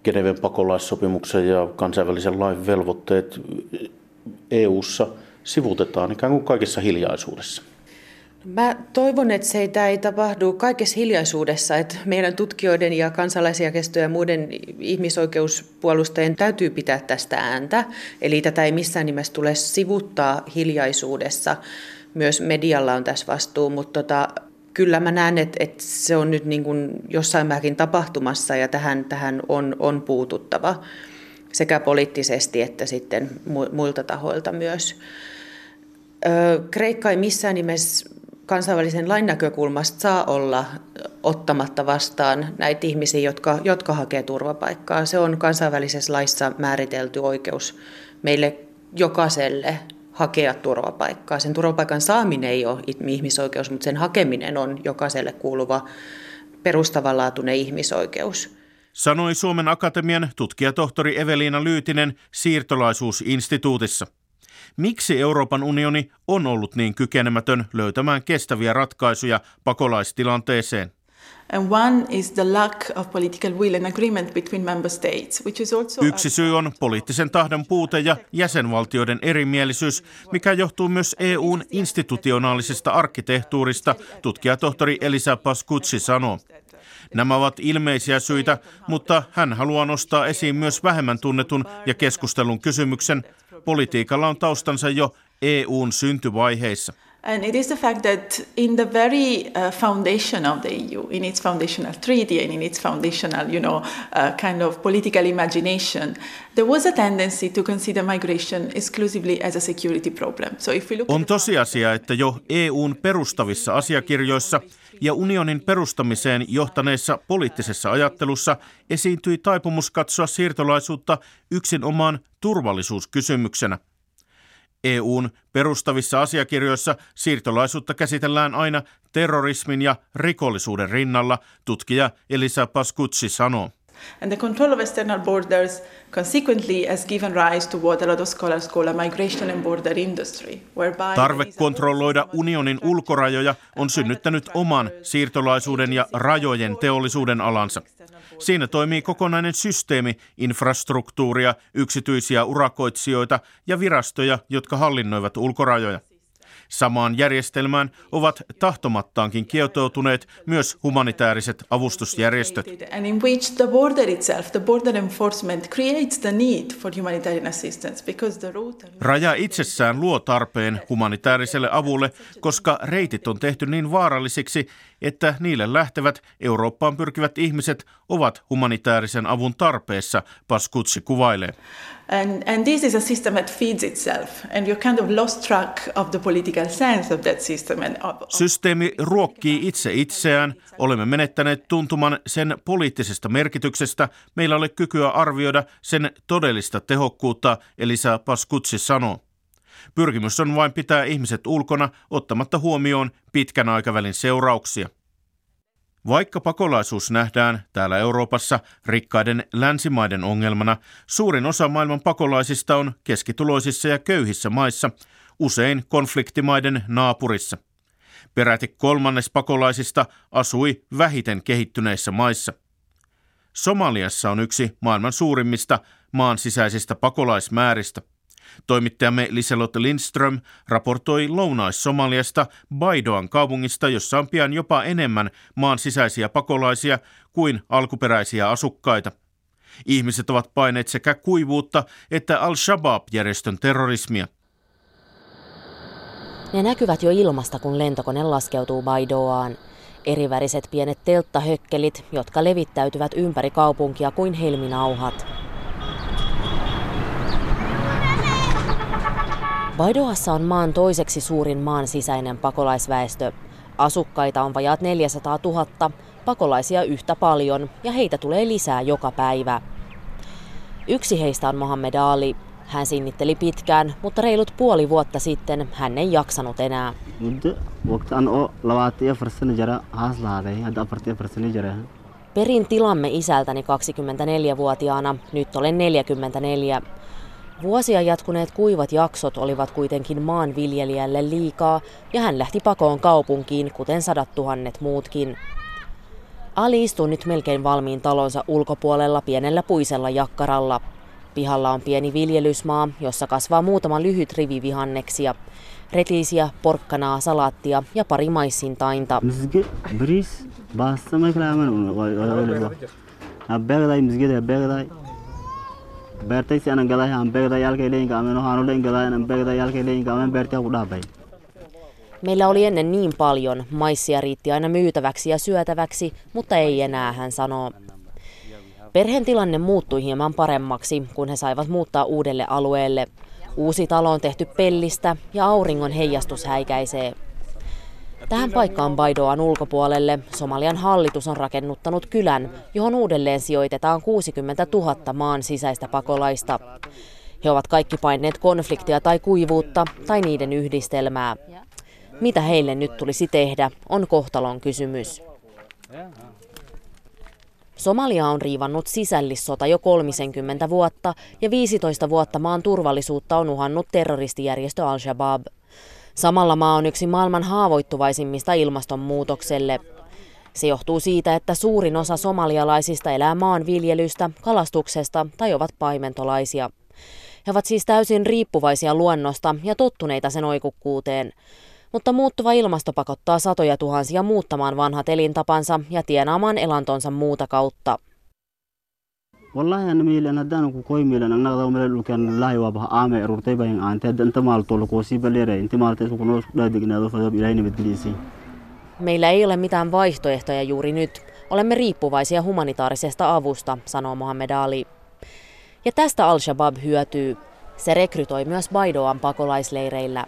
Geneven 0.04 0.40
pakolaissopimuksen 0.40 1.48
ja 1.48 1.68
kansainvälisen 1.76 2.40
lain 2.40 2.66
velvoitteet 2.66 3.40
EU:ssa 4.50 5.06
sivutetaan 5.44 6.12
ikään 6.12 6.32
kuin 6.32 6.44
kaikessa 6.44 6.80
hiljaisuudessa? 6.80 7.62
Mä 8.44 8.76
toivon, 8.92 9.30
että 9.30 9.46
se 9.46 9.58
ei, 9.58 9.70
ei 9.88 9.98
tapahdu 9.98 10.52
kaikessa 10.52 10.96
hiljaisuudessa, 10.96 11.76
että 11.76 11.96
meidän 12.04 12.36
tutkijoiden 12.36 12.92
ja 12.92 13.10
kansalaisjärjestöjen 13.10 14.04
ja 14.04 14.08
muiden 14.08 14.48
ihmisoikeuspuolustajien 14.78 16.36
täytyy 16.36 16.70
pitää 16.70 17.00
tästä 17.06 17.36
ääntä. 17.36 17.84
Eli 18.20 18.42
tätä 18.42 18.64
ei 18.64 18.72
missään 18.72 19.06
nimessä 19.06 19.32
tule 19.32 19.54
sivuttaa 19.54 20.42
hiljaisuudessa. 20.54 21.56
Myös 22.14 22.40
medialla 22.40 22.94
on 22.94 23.04
tässä 23.04 23.26
vastuu, 23.26 23.70
mutta 23.70 24.02
tota, 24.02 24.28
kyllä 24.74 25.00
mä 25.00 25.10
näen, 25.10 25.38
että, 25.38 25.56
että 25.60 25.82
se 25.86 26.16
on 26.16 26.30
nyt 26.30 26.44
niin 26.44 26.64
kuin 26.64 26.90
jossain 27.08 27.46
määrin 27.46 27.76
tapahtumassa 27.76 28.56
ja 28.56 28.68
tähän, 28.68 29.04
tähän 29.04 29.42
on, 29.48 29.76
on 29.78 30.02
puututtava 30.02 30.82
sekä 31.52 31.80
poliittisesti 31.80 32.62
että 32.62 32.86
sitten 32.86 33.30
muilta 33.72 34.04
tahoilta 34.04 34.52
myös. 34.52 34.96
Kreikka 36.70 37.10
ei 37.10 37.16
missään 37.16 37.54
nimessä 37.54 38.10
kansainvälisen 38.46 39.08
lain 39.08 39.26
näkökulmasta 39.26 40.00
saa 40.00 40.24
olla 40.24 40.64
ottamatta 41.22 41.86
vastaan 41.86 42.54
näitä 42.58 42.86
ihmisiä, 42.86 43.20
jotka, 43.20 43.58
jotka 43.64 43.92
hakee 43.92 44.22
turvapaikkaa. 44.22 45.06
Se 45.06 45.18
on 45.18 45.38
kansainvälisessä 45.38 46.12
laissa 46.12 46.52
määritelty 46.58 47.18
oikeus 47.18 47.78
meille 48.22 48.56
jokaiselle 48.96 49.78
hakea 50.12 50.54
turvapaikkaa. 50.54 51.38
Sen 51.38 51.52
turvapaikan 51.52 52.00
saaminen 52.00 52.50
ei 52.50 52.66
ole 52.66 52.80
ihmisoikeus, 53.06 53.70
mutta 53.70 53.84
sen 53.84 53.96
hakeminen 53.96 54.56
on 54.56 54.78
jokaiselle 54.84 55.32
kuuluva 55.32 55.88
perustavanlaatuinen 56.62 57.54
ihmisoikeus. 57.54 58.56
Sanoi 58.92 59.34
Suomen 59.34 59.68
Akatemian 59.68 60.28
tutkijatohtori 60.36 61.20
Eveliina 61.20 61.64
Lyytinen 61.64 62.14
siirtolaisuusinstituutissa. 62.32 64.06
Miksi 64.76 65.20
Euroopan 65.20 65.62
unioni 65.62 66.10
on 66.28 66.46
ollut 66.46 66.76
niin 66.76 66.94
kykenemätön 66.94 67.64
löytämään 67.72 68.22
kestäviä 68.22 68.72
ratkaisuja 68.72 69.40
pakolaistilanteeseen? 69.64 70.92
Yksi 76.02 76.30
syy 76.30 76.56
on 76.58 76.72
poliittisen 76.80 77.30
tahdon 77.30 77.66
puute 77.66 78.00
ja 78.00 78.16
jäsenvaltioiden 78.32 79.18
erimielisyys, 79.22 80.04
mikä 80.32 80.52
johtuu 80.52 80.88
myös 80.88 81.16
EUn 81.18 81.64
institutionaalisesta 81.70 82.90
arkkitehtuurista, 82.90 83.94
tutkijatohtori 84.22 84.98
Elisa 85.00 85.36
Pascuzzi 85.36 85.98
sanoo. 85.98 86.38
Nämä 87.14 87.36
ovat 87.36 87.60
ilmeisiä 87.60 88.20
syitä, 88.20 88.58
mutta 88.88 89.22
hän 89.30 89.52
haluaa 89.52 89.86
nostaa 89.86 90.26
esiin 90.26 90.56
myös 90.56 90.82
vähemmän 90.82 91.18
tunnetun 91.18 91.64
ja 91.86 91.94
keskustelun 91.94 92.60
kysymyksen. 92.60 93.22
Politiikalla 93.64 94.28
on 94.28 94.36
taustansa 94.36 94.90
jo 94.90 95.14
EUn 95.42 95.92
syntyvaiheissa. 95.92 96.92
And 97.24 97.44
it 97.44 97.54
is 97.54 97.68
the 97.68 97.76
fact 97.76 98.02
that 98.02 98.40
in 98.56 98.74
the 98.76 98.84
very 98.84 99.54
uh, 99.54 99.70
foundation 99.70 100.44
of 100.44 100.62
the 100.62 100.74
EU, 100.74 101.06
in 101.08 101.24
its 101.24 101.40
foundational 101.40 101.94
treaty 101.94 102.42
and 102.42 102.52
in 102.52 102.62
its 102.62 102.80
foundational, 102.80 103.48
you 103.48 103.60
know, 103.60 103.84
uh, 104.12 104.32
kind 104.36 104.60
of 104.60 104.82
political 104.82 105.24
imagination, 105.26 106.16
there 106.56 106.66
was 106.66 106.84
a 106.84 106.92
tendency 106.92 107.48
to 107.48 107.62
consider 107.62 108.02
migration 108.02 108.72
exclusively 108.74 109.40
as 109.40 109.56
a 109.56 109.60
security 109.60 110.10
problem. 110.10 110.56
So 110.58 110.72
if 110.72 110.90
we 110.90 110.96
look 110.96 111.10
On 111.10 111.24
tosiasia, 111.24 111.92
että 111.92 112.14
jo 112.14 112.40
EUn 112.48 112.96
perustavissa 113.02 113.74
asiakirjoissa 113.74 114.60
ja 115.00 115.14
unionin 115.14 115.60
perustamiseen 115.60 116.44
johtaneessa 116.48 117.18
poliittisessa 117.28 117.90
ajattelussa 117.90 118.56
esiintyi 118.90 119.38
taipumus 119.38 119.90
katsoa 119.90 120.26
siirtolaisuutta 120.26 121.18
yksin 121.50 121.84
omaan 121.84 122.18
turvallisuuskysymyksenä– 122.40 123.78
EUn 124.84 125.30
perustavissa 125.52 126.22
asiakirjoissa 126.22 126.96
siirtolaisuutta 127.14 127.94
käsitellään 127.94 128.54
aina 128.54 128.82
terrorismin 129.12 129.82
ja 129.82 129.96
rikollisuuden 130.14 130.90
rinnalla, 130.90 131.38
tutkija 131.64 132.10
Elisa 132.30 132.66
Pascuzzi 132.66 133.28
sanoo. 133.28 133.70
And 134.20 134.32
the 134.32 134.36
control 134.36 134.72
of 134.72 134.80
external 134.80 135.18
borders 135.18 135.82
consequently 136.10 136.86
has 136.86 137.06
given 137.06 137.34
rise 137.34 137.68
to 137.68 137.78
what 137.78 138.02
a 138.02 138.06
lot 138.06 138.20
of 138.20 138.28
scholars 138.28 138.68
call 138.68 138.88
a 138.88 138.92
migration 138.92 139.50
and 139.50 139.62
border 139.62 139.98
industry, 139.98 140.60
whereby 140.76 141.14
Tarve 141.14 141.44
kontrolloida 141.56 142.28
unionin 142.32 142.78
ulkorajoja 142.84 143.54
on 143.76 143.90
synnyttänyt 143.90 144.50
oman 144.54 144.90
siirtolaisuuden 145.02 145.92
ja 145.92 146.06
rajojen 146.12 146.76
teollisuuden 146.76 147.40
alansa. 147.40 147.82
Siinä 148.38 148.66
toimii 148.66 149.02
kokonainen 149.02 149.54
systeemi, 149.54 150.16
infrastruktuuria, 150.38 151.54
yksityisiä 151.74 152.44
urakoitsijoita 152.44 153.40
ja 153.66 153.80
virastoja, 153.80 154.38
jotka 154.48 154.76
hallinnoivat 154.76 155.36
ulkorajoja. 155.36 156.00
Samaan 156.72 157.18
järjestelmään 157.18 157.90
ovat 158.12 158.42
tahtomattaankin 158.58 159.46
kietoutuneet 159.46 160.28
myös 160.46 160.78
humanitaariset 160.82 161.64
avustusjärjestöt. 161.70 162.66
Raja 169.00 169.34
itsessään 169.34 170.00
luo 170.00 170.20
tarpeen 170.20 170.80
humanitaariselle 170.88 171.68
avulle, 171.72 172.12
koska 172.40 172.78
reitit 172.82 173.28
on 173.28 173.38
tehty 173.38 173.66
niin 173.66 173.90
vaarallisiksi, 173.90 174.68
että 175.02 175.34
niille 175.40 175.72
lähtevät 175.72 176.22
Eurooppaan 176.40 176.96
pyrkivät 176.96 177.38
ihmiset 177.38 177.86
ovat 178.08 178.42
humanitaarisen 178.50 179.26
avun 179.26 179.54
tarpeessa, 179.58 180.22
Paskutsi 180.48 181.00
kuvailee. 181.00 181.54
And, 182.08 182.42
and 182.46 182.64
this 182.64 182.84
is 182.84 182.94
a 182.94 183.00
system 183.00 183.34
that 183.34 183.50
feeds 183.58 183.82
itself, 183.82 184.44
and 184.56 184.68
you 184.68 184.76
kind 184.76 184.98
of 184.98 185.10
lost 185.10 185.40
track 185.40 185.88
of 185.94 186.10
the 186.10 186.18
political 186.18 186.68
sense 186.68 187.14
of 187.14 187.20
that 187.20 187.40
system. 187.40 187.82
And 187.82 187.96
of, 188.02 188.22
of... 188.22 188.28
Systeemi 188.28 188.92
ruokkii 188.98 189.68
itse 189.68 189.92
itseään. 189.92 190.54
Olemme 190.78 191.06
menettäneet 191.06 191.68
tuntuman 191.68 192.18
sen 192.26 192.54
poliittisesta 192.64 193.28
merkityksestä. 193.28 194.08
Meillä 194.34 194.56
ole 194.56 194.68
kykyä 194.68 195.08
arvioida 195.08 195.64
sen 195.82 196.10
todellista 196.26 196.80
tehokkuutta, 196.80 197.58
Elisa 197.78 198.18
Paskutsi 198.18 198.78
sanoo. 198.78 199.24
Pyrkimys 199.94 200.40
on 200.40 200.54
vain 200.54 200.72
pitää 200.72 201.04
ihmiset 201.04 201.46
ulkona 201.46 201.88
ottamatta 202.10 202.58
huomioon 202.58 203.10
pitkän 203.32 203.68
aikavälin 203.68 204.14
seurauksia. 204.14 204.88
Vaikka 206.06 206.40
pakolaisuus 206.40 207.10
nähdään 207.10 207.62
täällä 207.72 207.98
Euroopassa 207.98 208.60
rikkaiden 208.86 209.44
länsimaiden 209.52 210.24
ongelmana, 210.24 210.76
suurin 211.06 211.46
osa 211.46 211.68
maailman 211.68 212.00
pakolaisista 212.00 212.76
on 212.76 212.92
keskituloisissa 213.04 213.88
ja 213.88 213.98
köyhissä 213.98 214.50
maissa, 214.50 214.90
usein 215.38 215.84
konfliktimaiden 215.88 216.84
naapurissa. 216.88 217.58
Peräti 218.34 218.68
kolmannes 218.68 219.30
pakolaisista 219.30 220.06
asui 220.30 220.82
vähiten 220.98 221.42
kehittyneissä 221.42 222.10
maissa. 222.10 222.52
Somaliassa 223.52 224.30
on 224.30 224.40
yksi 224.40 224.76
maailman 224.80 225.12
suurimmista 225.12 225.78
maan 226.12 226.38
sisäisistä 226.38 226.94
pakolaismääristä. 226.94 228.02
Toimittajamme 228.66 229.28
Liselotte 229.30 229.82
Lindström 229.82 230.40
raportoi 230.68 231.28
Lounais-Somaliasta 231.28 232.46
Baidoan 232.78 233.28
kaupungista, 233.28 233.88
jossa 233.88 234.18
on 234.18 234.28
pian 234.28 234.52
jopa 234.52 234.82
enemmän 234.82 235.30
maan 235.56 235.78
sisäisiä 235.78 236.28
pakolaisia 236.28 236.98
kuin 237.32 237.60
alkuperäisiä 237.68 238.50
asukkaita. 238.50 239.12
Ihmiset 239.86 240.30
ovat 240.30 240.50
paineet 240.54 240.88
sekä 240.88 241.14
kuivuutta 241.14 241.84
että 242.10 242.40
Al-Shabaab-järjestön 242.40 243.58
terrorismia. 243.58 244.26
Ne 246.52 246.62
näkyvät 246.62 247.02
jo 247.02 247.10
ilmasta, 247.10 247.58
kun 247.58 247.78
lentokone 247.78 248.22
laskeutuu 248.22 248.82
Baidoaan. 248.82 249.56
Eriväriset 250.04 250.68
pienet 250.70 250.98
telttahökkelit, 251.04 252.04
jotka 252.12 252.44
levittäytyvät 252.44 253.12
ympäri 253.16 253.50
kaupunkia 253.50 254.10
kuin 254.10 254.32
helminauhat. 254.32 255.26
Baidoassa 259.76 260.32
on 260.32 260.42
maan 260.42 260.72
toiseksi 260.72 261.20
suurin 261.20 261.58
maan 261.58 261.86
sisäinen 261.86 262.38
pakolaisväestö. 262.38 263.32
Asukkaita 263.78 264.42
on 264.42 264.54
vajaat 264.54 264.80
400 264.80 265.38
000, 265.44 265.66
pakolaisia 266.24 266.82
yhtä 266.82 267.16
paljon 267.16 267.70
ja 267.84 267.92
heitä 267.92 268.18
tulee 268.18 268.48
lisää 268.48 268.80
joka 268.80 269.10
päivä. 269.10 269.60
Yksi 270.88 271.20
heistä 271.20 271.48
on 271.48 271.56
Mohammed 271.56 271.94
Ali. 271.94 272.36
Hän 272.66 272.86
sinnitteli 272.86 273.34
pitkään, 273.34 273.94
mutta 274.02 274.22
reilut 274.22 274.52
puoli 274.56 274.88
vuotta 274.88 275.18
sitten 275.18 275.68
hän 275.72 275.98
ei 275.98 276.12
jaksanut 276.12 276.60
enää. 276.60 276.94
Perin 282.34 282.66
tilamme 282.66 283.08
isältäni 283.08 283.62
24-vuotiaana, 283.62 285.16
nyt 285.32 285.56
olen 285.56 285.78
44. 285.78 286.82
Vuosia 287.62 288.00
jatkuneet 288.02 288.50
kuivat 288.50 288.92
jaksot 288.92 289.36
olivat 289.36 289.70
kuitenkin 289.70 290.22
maanviljelijälle 290.22 291.30
liikaa 291.30 291.80
ja 292.12 292.20
hän 292.20 292.38
lähti 292.38 292.60
pakoon 292.64 293.00
kaupunkiin, 293.00 293.72
kuten 293.72 294.02
sadat 294.02 294.34
tuhannet 294.34 294.80
muutkin. 294.80 295.36
Ali 296.56 296.84
istuu 296.84 297.06
nyt 297.06 297.26
melkein 297.26 297.64
valmiin 297.64 298.00
talonsa 298.00 298.44
ulkopuolella 298.48 299.20
pienellä 299.20 299.62
puisella 299.62 300.10
jakkaralla. 300.10 300.80
Pihalla 301.34 301.70
on 301.70 301.80
pieni 301.80 302.12
viljelysmaa, 302.12 302.88
jossa 303.00 303.26
kasvaa 303.26 303.62
muutama 303.62 304.02
lyhyt 304.02 304.32
rivi 304.32 304.62
vihanneksia. 304.62 305.34
Retiisiä, 305.92 306.48
porkkanaa, 306.62 307.20
salaattia 307.20 307.82
ja 307.94 308.04
pari 308.04 308.30
maissintainta. 308.30 309.20
Beertaysi 316.28 316.70
anan 316.70 316.86
gadaa 316.86 317.16
aan 317.16 317.32
beegda 317.32 317.58
yaalkay 317.58 317.90
leeyinka 317.90 318.18
amen 318.18 318.36
waxaan 318.36 318.60
uleen 318.60 318.80
gadaa 318.80 319.06
anan 319.06 319.26
beegda 319.26 319.54
yaalkay 319.54 319.86
leeyinka 319.86 320.12
amen 320.12 320.32
beertiä 320.32 320.60
ku 320.60 320.72
dhaabay. 320.72 321.00
Meillä 322.22 322.48
oli 322.48 322.64
ennen 322.64 322.92
niin 322.92 323.12
paljon, 323.18 323.64
maissia 323.70 324.20
riitti 324.20 324.52
aina 324.52 324.68
myytäväksi 324.68 325.30
ja 325.30 325.38
syötäväksi, 325.38 326.12
mutta 326.32 326.56
ei 326.56 326.82
enää, 326.82 327.12
hän 327.12 327.32
sanoo. 327.32 327.70
Perheen 328.92 329.24
tilanne 329.24 329.58
muuttui 329.58 330.02
hieman 330.02 330.34
paremmaksi, 330.34 331.02
kun 331.14 331.28
he 331.28 331.36
saivat 331.36 331.68
muuttaa 331.68 332.04
uudelle 332.04 332.46
alueelle. 332.48 333.06
Uusi 333.56 333.86
talo 333.86 334.10
on 334.10 334.20
tehty 334.20 334.44
pellistä 334.44 335.16
ja 335.34 335.46
auringon 335.46 335.90
heijastus 335.90 336.44
häikäisee. 336.44 337.14
Tähän 338.32 338.52
paikkaan 338.52 338.96
Baidoan 338.96 339.40
ulkopuolelle 339.40 340.18
Somalian 340.36 340.76
hallitus 340.76 341.28
on 341.28 341.36
rakennuttanut 341.36 342.06
kylän, 342.06 342.50
johon 342.74 342.94
uudelleen 342.94 343.40
sijoitetaan 343.40 344.02
60 344.02 344.66
000 344.72 345.12
maan 345.12 345.42
sisäistä 345.42 345.88
pakolaista. 345.88 346.60
He 347.44 347.50
ovat 347.50 347.68
kaikki 347.68 347.96
paineet 347.96 348.38
konfliktia 348.38 349.00
tai 349.00 349.18
kuivuutta 349.18 349.84
tai 350.06 350.20
niiden 350.20 350.52
yhdistelmää. 350.52 351.36
Mitä 352.20 352.40
heille 352.40 352.74
nyt 352.74 352.96
tulisi 352.96 353.28
tehdä, 353.28 353.70
on 353.88 354.06
kohtalon 354.06 354.60
kysymys. 354.60 355.22
Somalia 357.76 358.26
on 358.26 358.42
riivannut 358.42 358.86
sisällissota 358.86 359.66
jo 359.66 359.78
30 359.78 360.70
vuotta 360.70 361.14
ja 361.40 361.50
15 361.50 362.10
vuotta 362.10 362.38
maan 362.38 362.62
turvallisuutta 362.62 363.36
on 363.36 363.48
uhannut 363.48 363.86
terroristijärjestö 363.92 364.86
Al-Shabaab. 364.86 365.42
Samalla 366.14 366.56
maa 366.56 366.76
on 366.76 366.86
yksi 366.86 367.06
maailman 367.06 367.42
haavoittuvaisimmista 367.42 368.52
ilmastonmuutokselle. 368.52 369.80
Se 370.54 370.66
johtuu 370.66 371.00
siitä, 371.00 371.34
että 371.34 371.54
suurin 371.54 371.96
osa 371.96 372.16
somalialaisista 372.16 373.10
elää 373.10 373.34
maanviljelystä, 373.34 374.30
kalastuksesta 374.42 375.26
tai 375.36 375.54
ovat 375.54 375.70
paimentolaisia. 375.78 376.70
He 377.46 377.50
ovat 377.50 377.66
siis 377.66 377.84
täysin 377.86 378.26
riippuvaisia 378.26 378.94
luonnosta 378.94 379.54
ja 379.62 379.74
tottuneita 379.74 380.30
sen 380.30 380.44
oikukkuuteen. 380.44 381.32
Mutta 381.92 382.12
muuttuva 382.12 382.52
ilmasto 382.52 382.92
pakottaa 382.92 383.38
satoja 383.38 383.76
tuhansia 383.76 384.22
muuttamaan 384.22 384.76
vanhat 384.76 385.08
elintapansa 385.08 385.80
ja 385.90 386.02
tienaamaan 386.02 386.58
elantonsa 386.58 387.10
muuta 387.10 387.46
kautta. 387.46 387.98
Wallahi 389.54 389.90
ana 389.90 390.04
miilan 390.04 390.38
haddaan 390.38 390.72
ku 390.72 390.82
koy 390.82 391.04
miilan 391.04 391.32
annagda 391.32 391.70
mele 391.70 391.88
dhulkan 391.88 392.40
lahay 392.40 392.58
waa 392.58 392.72
bah 392.72 392.86
aame 393.00 393.24
ururtay 393.24 393.56
bayan 393.56 393.80
aante 393.80 394.06
hadda 394.08 394.24
inta 394.28 394.42
maalto 394.42 394.80
lakoo 394.80 395.02
sii 395.02 395.18
baleeray 395.18 395.58
inta 395.64 395.76
maalta 395.82 396.04
isku 396.04 396.16
kunoo 396.22 396.38
isku 396.38 396.52
dhaadegnaado 396.58 397.08
fadab 397.08 397.34
ilaahay 397.34 397.54
nabadgeliysi 397.54 398.12
Meillä 399.00 399.30
ei 399.30 399.44
ole 399.44 399.56
mitään 399.56 399.92
vaihtoehtoja 399.92 400.62
juuri 400.62 400.92
nyt. 400.92 401.22
Olemme 401.50 401.74
riippuvaisia 401.74 402.42
humanitaarisesta 402.42 403.34
avusta, 403.34 403.78
sanoo 403.84 404.14
Mohammed 404.14 404.50
Ali. 404.50 404.86
Ja 405.84 405.92
tästä 405.92 406.26
Al-Shabaab 406.26 406.76
hyötyy. 406.84 407.36
Se 407.76 407.94
rekrytoi 407.94 408.44
myös 408.44 408.68
Baidoan 408.68 409.20
pakolaisleireillä. 409.20 410.24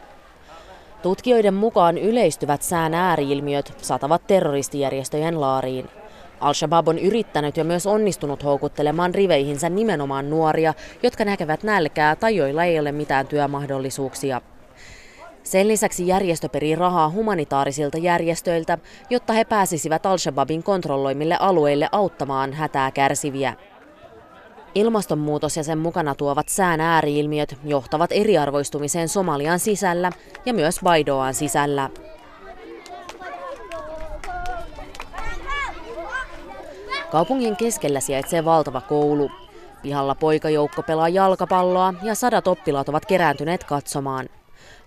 Tutkijoiden 1.02 1.54
mukaan 1.54 1.98
yleistyvät 1.98 2.62
sään 2.62 2.94
ääriilmiöt 2.94 3.74
satavat 3.82 4.26
terroristijärjestöjen 4.26 5.40
laariin. 5.40 5.88
Al-Shabaab 6.44 6.88
on 6.88 6.98
yrittänyt 6.98 7.56
ja 7.56 7.64
myös 7.64 7.86
onnistunut 7.86 8.44
houkuttelemaan 8.44 9.14
riveihinsä 9.14 9.68
nimenomaan 9.68 10.30
nuoria, 10.30 10.74
jotka 11.02 11.24
näkevät 11.24 11.62
nälkää 11.62 12.16
tai 12.16 12.36
joilla 12.36 12.64
ei 12.64 12.80
ole 12.80 12.92
mitään 12.92 13.26
työmahdollisuuksia. 13.26 14.40
Sen 15.42 15.68
lisäksi 15.68 16.06
järjestö 16.06 16.48
perii 16.48 16.74
rahaa 16.74 17.10
humanitaarisilta 17.10 17.98
järjestöiltä, 17.98 18.78
jotta 19.10 19.32
he 19.32 19.44
pääsisivät 19.44 20.06
Al-Shabaabin 20.06 20.62
kontrolloimille 20.62 21.36
alueille 21.40 21.88
auttamaan 21.92 22.52
hätää 22.52 22.90
kärsiviä. 22.90 23.54
Ilmastonmuutos 24.74 25.56
ja 25.56 25.64
sen 25.64 25.78
mukana 25.78 26.14
tuovat 26.14 26.48
sään 26.48 26.80
ääriilmiöt 26.80 27.56
johtavat 27.64 28.10
eriarvoistumiseen 28.12 29.08
Somalian 29.08 29.58
sisällä 29.58 30.12
ja 30.46 30.54
myös 30.54 30.80
Baidoan 30.82 31.34
sisällä. 31.34 31.90
Kaupungin 37.10 37.56
keskellä 37.56 38.00
sijaitsee 38.00 38.44
valtava 38.44 38.80
koulu. 38.80 39.30
Pihalla 39.82 40.14
poikajoukko 40.14 40.82
pelaa 40.82 41.08
jalkapalloa 41.08 41.94
ja 42.02 42.14
sadat 42.14 42.48
oppilaat 42.48 42.88
ovat 42.88 43.06
kerääntyneet 43.06 43.64
katsomaan. 43.64 44.28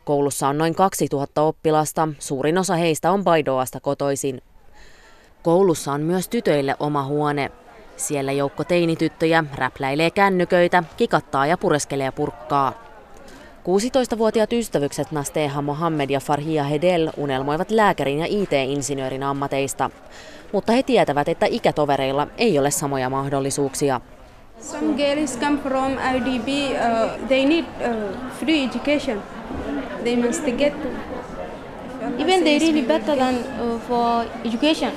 Koulussa 0.05 0.47
on 0.47 0.57
noin 0.57 0.75
2000 0.75 1.41
oppilasta, 1.41 2.07
suurin 2.19 2.57
osa 2.57 2.75
heistä 2.75 3.11
on 3.11 3.23
Baidoasta 3.23 3.79
kotoisin. 3.79 4.41
Koulussa 5.43 5.93
on 5.93 6.01
myös 6.01 6.29
tytöille 6.29 6.75
oma 6.79 7.03
huone. 7.03 7.51
Siellä 7.97 8.31
joukko 8.31 8.63
teinityttöjä 8.63 9.43
räpläilee 9.55 10.11
kännyköitä, 10.11 10.83
kikattaa 10.97 11.47
ja 11.47 11.57
pureskelee 11.57 12.11
purkkaa. 12.11 12.86
16-vuotiaat 13.67 14.53
ystävykset 14.53 15.11
Nasteha 15.11 15.61
Mohammed 15.61 16.09
ja 16.09 16.19
Farhia 16.19 16.63
Hedel 16.63 17.09
unelmoivat 17.17 17.71
lääkärin 17.71 18.19
ja 18.19 18.25
IT-insinöörin 18.29 19.23
ammateista 19.23 19.89
mutta 20.51 20.71
he 20.73 20.83
tietävät, 20.83 21.29
että 21.29 21.45
ikätovereilla 21.45 22.27
ei 22.37 22.59
ole 22.59 22.71
samoja 22.71 23.09
mahdollisuuksia. 23.09 24.01
Some 24.61 24.93
girls 24.93 25.39
come 25.39 25.57
from 25.57 25.91
IDB, 26.15 26.47
uh, 26.47 27.27
they 27.27 27.45
need 27.45 27.65
uh, 27.65 28.15
free 28.39 28.63
education. 28.63 29.23
They 30.03 30.15
must 30.15 30.45
get 30.57 30.81
to. 30.81 30.87
Even 32.17 32.43
they 32.43 32.59
really 32.59 32.81
better 32.81 33.17
than 33.17 33.35
uh, 33.35 33.81
for 33.81 34.25
education. 34.45 34.91